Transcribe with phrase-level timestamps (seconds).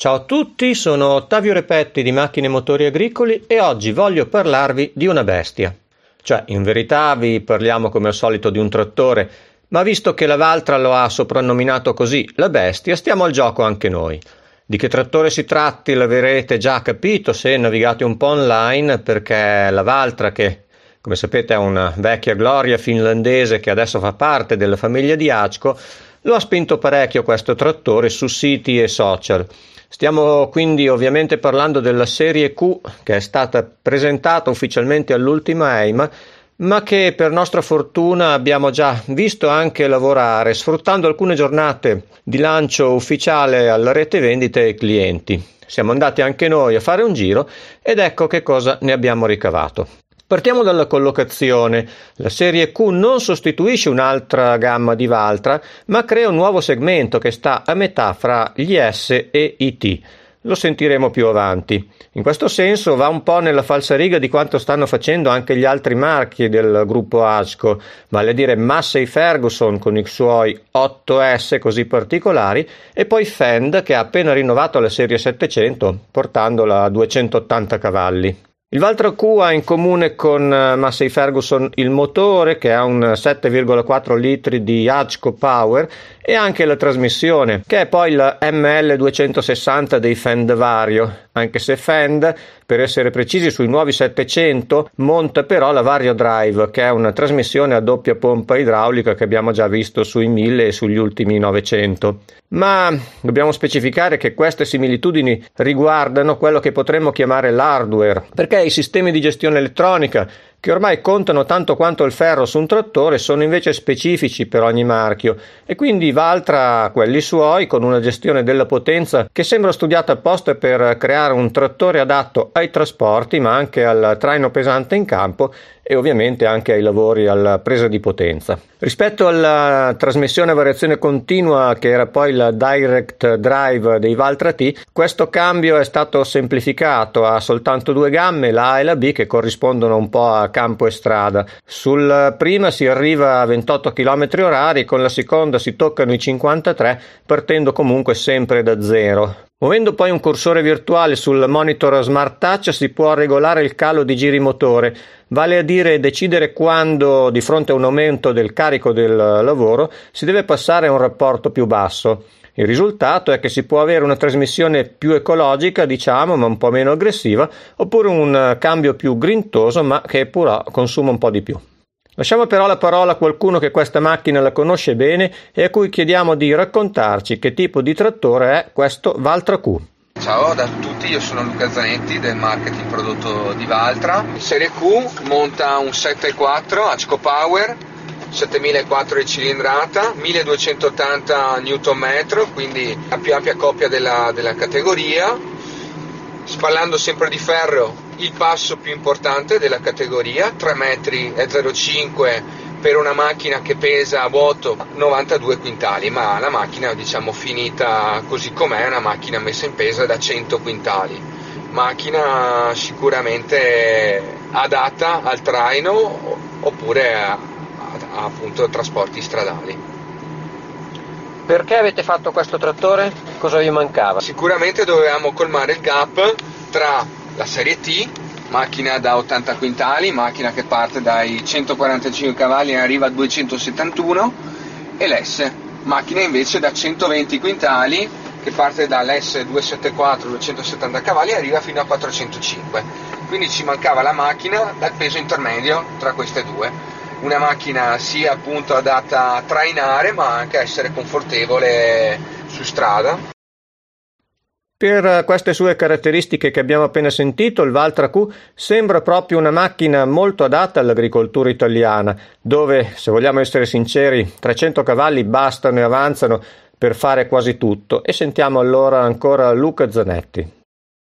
[0.00, 4.92] Ciao a tutti, sono Ottavio Repetti di Macchine e Motori Agricoli e oggi voglio parlarvi
[4.94, 5.76] di una bestia.
[6.22, 9.28] Cioè, in verità vi parliamo come al solito di un trattore,
[9.68, 13.90] ma visto che la Valtra lo ha soprannominato così, la bestia, stiamo al gioco anche
[13.90, 14.18] noi.
[14.64, 19.82] Di che trattore si tratti l'avrete già capito se navigate un po' online, perché la
[19.82, 20.62] Valtra, che
[21.02, 25.78] come sapete è una vecchia gloria finlandese che adesso fa parte della famiglia di Acco,
[26.22, 29.46] lo ha spinto parecchio questo trattore su siti e social.
[29.92, 36.08] Stiamo quindi ovviamente parlando della serie Q che è stata presentata ufficialmente all'ultima EIMA
[36.58, 42.92] ma che per nostra fortuna abbiamo già visto anche lavorare sfruttando alcune giornate di lancio
[42.92, 45.44] ufficiale alla rete vendite ai clienti.
[45.66, 47.50] Siamo andati anche noi a fare un giro
[47.82, 49.88] ed ecco che cosa ne abbiamo ricavato.
[50.30, 51.84] Partiamo dalla collocazione.
[52.18, 57.32] La serie Q non sostituisce un'altra gamma di Valtra, ma crea un nuovo segmento che
[57.32, 60.00] sta a metà fra gli S e i T.
[60.42, 61.84] Lo sentiremo più avanti.
[62.12, 65.96] In questo senso va un po' nella falsariga di quanto stanno facendo anche gli altri
[65.96, 72.64] marchi del gruppo Asco, vale a dire Massey Ferguson con i suoi 8S così particolari
[72.94, 78.48] e poi Fend che ha appena rinnovato la serie 700 portandola a 280 cavalli.
[78.72, 83.00] Il Valtra Q ha in comune con eh, Massey Ferguson il motore che ha un
[83.00, 85.88] 7,4 litri di Hachco Power
[86.30, 92.32] e anche la trasmissione che è poi la ML260 dei Fend Vario, anche se Fend
[92.64, 97.74] per essere precisi sui nuovi 700 monta però la Vario Drive che è una trasmissione
[97.74, 102.20] a doppia pompa idraulica che abbiamo già visto sui 1000 e sugli ultimi 900.
[102.52, 109.12] Ma dobbiamo specificare che queste similitudini riguardano quello che potremmo chiamare l'hardware, perché i sistemi
[109.12, 110.28] di gestione elettronica
[110.60, 114.84] che ormai contano tanto quanto il ferro su un trattore, sono invece specifici per ogni
[114.84, 115.36] marchio.
[115.64, 120.98] E quindi Valtra quelli suoi con una gestione della potenza che sembra studiata apposta per
[120.98, 125.52] creare un trattore adatto ai trasporti ma anche al traino pesante in campo
[125.90, 128.56] e ovviamente anche ai lavori alla presa di potenza.
[128.78, 134.84] Rispetto alla trasmissione a variazione continua che era poi la direct drive dei Valtra T,
[134.92, 139.26] questo cambio è stato semplificato, ha soltanto due gamme, la A e la B che
[139.26, 141.44] corrispondono un po' a campo e strada.
[141.64, 147.02] Sul prima si arriva a 28 km orari, con la seconda si toccano i 53
[147.26, 149.48] partendo comunque sempre da zero.
[149.62, 154.16] Muovendo poi un cursore virtuale sul monitor Smart Touch si può regolare il calo di
[154.16, 154.96] giri motore,
[155.28, 160.24] vale a dire decidere quando, di fronte a un aumento del carico del lavoro, si
[160.24, 162.24] deve passare a un rapporto più basso.
[162.54, 166.70] Il risultato è che si può avere una trasmissione più ecologica, diciamo, ma un po'
[166.70, 171.60] meno aggressiva, oppure un cambio più grintoso, ma che però consuma un po' di più.
[172.14, 175.88] Lasciamo però la parola a qualcuno che questa macchina la conosce bene e a cui
[175.88, 179.76] chiediamo di raccontarci che tipo di trattore è questo Valtra Q.
[180.20, 184.24] Ciao a tutti, io sono Luca Zanetti del marketing prodotto di Valtra.
[184.36, 187.76] Serie Q monta un 7.4 Acco Power,
[188.28, 195.38] 7004 di cilindrata, 1280 Nm, quindi la più ampia coppia della, della categoria.
[196.44, 202.42] Spallando sempre di ferro, il passo più importante della categoria, 3 metri e 0,5
[202.80, 208.52] per una macchina che pesa a vuoto 92 quintali, ma la macchina diciamo finita così
[208.52, 211.22] com'è, è una macchina messa in pesa da 100 quintali.
[211.70, 217.38] Macchina sicuramente adatta al traino oppure a, a,
[218.12, 219.78] a appunto trasporti stradali.
[221.46, 223.12] Perché avete fatto questo trattore?
[223.38, 224.20] Cosa vi mancava?
[224.20, 226.34] Sicuramente dovevamo colmare il gap
[226.70, 227.04] tra
[227.36, 228.08] la serie T,
[228.48, 234.32] macchina da 80 quintali, macchina che parte dai 145 cavalli e arriva a 271,
[234.96, 235.50] e l'S,
[235.84, 238.08] macchina invece da 120 quintali
[238.42, 242.82] che parte dall'S 274 270 cavalli e arriva fino a 405.
[243.28, 246.70] Quindi ci mancava la macchina dal peso intermedio tra queste due.
[247.20, 253.38] Una macchina sia appunto adatta a trainare ma anche a essere confortevole su strada.
[254.80, 260.06] Per queste sue caratteristiche che abbiamo appena sentito, il Valtra Q sembra proprio una macchina
[260.06, 266.42] molto adatta all'agricoltura italiana, dove, se vogliamo essere sinceri, 300 cavalli bastano e avanzano
[266.78, 268.02] per fare quasi tutto.
[268.02, 270.50] E sentiamo allora ancora Luca Zanetti.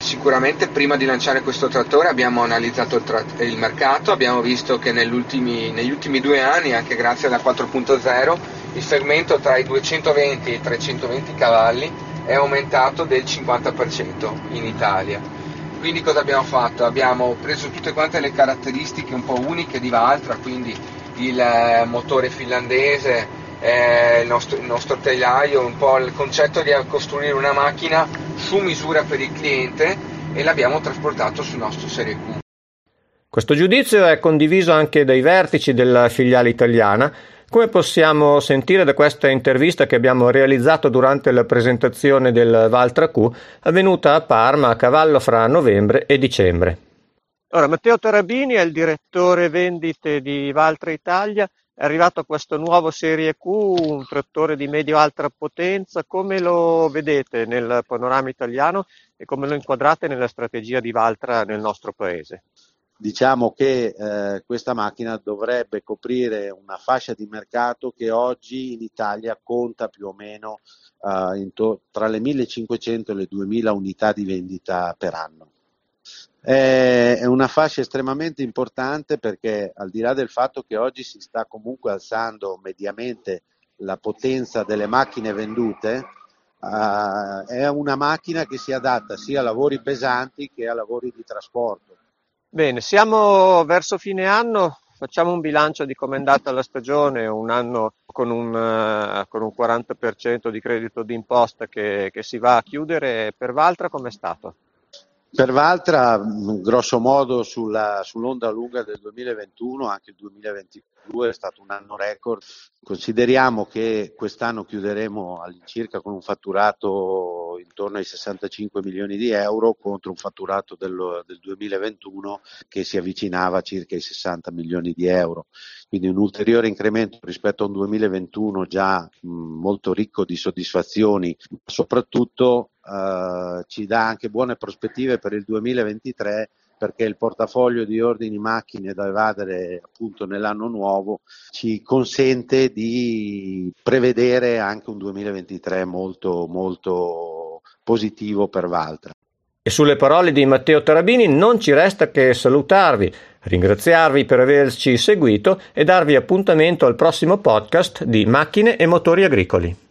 [0.04, 4.92] Sicuramente prima di lanciare questo trattore abbiamo analizzato il, tra- il mercato, abbiamo visto che
[4.92, 8.38] negli ultimi due anni, anche grazie alla 4.0,
[8.74, 15.20] il segmento tra i 220 e i 320 cavalli è aumentato del 50% in Italia.
[15.80, 16.86] Quindi cosa abbiamo fatto?
[16.86, 20.78] Abbiamo preso tutte quante le caratteristiche un po' uniche di Valtra, quindi
[21.16, 23.28] il eh, motore finlandese,
[23.60, 28.58] eh, il, nostro, il nostro telaio, un po' il concetto di costruire una macchina su
[28.58, 29.98] misura per il cliente
[30.32, 32.38] e l'abbiamo trasportato sul nostro Serie Q.
[33.28, 37.12] Questo giudizio è condiviso anche dai vertici della filiale italiana,
[37.50, 43.28] come possiamo sentire da questa intervista che abbiamo realizzato durante la presentazione del Valtra Q,
[43.62, 46.78] avvenuta a Parma a cavallo fra novembre e dicembre.
[47.50, 53.36] Ora, Matteo Tarabini è il direttore vendite di Valtra Italia, è arrivato questo nuovo Serie
[53.36, 58.86] Q, un trattore di medio-alta potenza, come lo vedete nel panorama italiano
[59.18, 62.44] e come lo inquadrate nella strategia di Valtra nel nostro paese?
[63.01, 69.40] Diciamo che eh, questa macchina dovrebbe coprire una fascia di mercato che oggi in Italia
[69.42, 70.60] conta più o meno
[71.01, 75.51] eh, to- tra le 1500 e le 2000 unità di vendita per anno.
[76.42, 81.46] È una fascia estremamente importante perché al di là del fatto che oggi si sta
[81.46, 83.44] comunque alzando mediamente
[83.78, 86.06] la potenza delle macchine vendute,
[86.60, 91.24] uh, è una macchina che si adatta sia a lavori pesanti che a lavori di
[91.25, 91.98] trasporto
[92.51, 97.51] Bene, siamo verso fine anno, facciamo un bilancio di come è andata la stagione, un
[97.51, 102.63] anno con un, uh, con un 40% di credito d'imposta che, che si va a
[102.63, 104.56] chiudere, per Valtra com'è stato?
[105.31, 106.20] Per Valtra,
[106.60, 112.42] grosso modo sulla, sull'onda lunga del 2021, anche il 2022 è stato un anno record.
[112.81, 120.10] Consideriamo che quest'anno chiuderemo all'incirca con un fatturato intorno ai 65 milioni di euro contro
[120.10, 125.46] un fatturato del, del 2021 che si avvicinava a circa ai 60 milioni di euro.
[125.88, 132.72] Quindi un ulteriore incremento rispetto a un 2021 già mh, molto ricco di soddisfazioni, soprattutto
[132.89, 136.50] eh, ci dà anche buone prospettive per il 2023
[136.80, 141.19] perché il portafoglio di ordini macchine da evadere appunto nell'anno nuovo
[141.51, 149.12] ci consente di prevedere anche un 2023 molto molto positivo per Valtra.
[149.62, 155.59] E sulle parole di Matteo Tarabini non ci resta che salutarvi, ringraziarvi per averci seguito
[155.74, 159.88] e darvi appuntamento al prossimo podcast di Macchine e Motori Agricoli.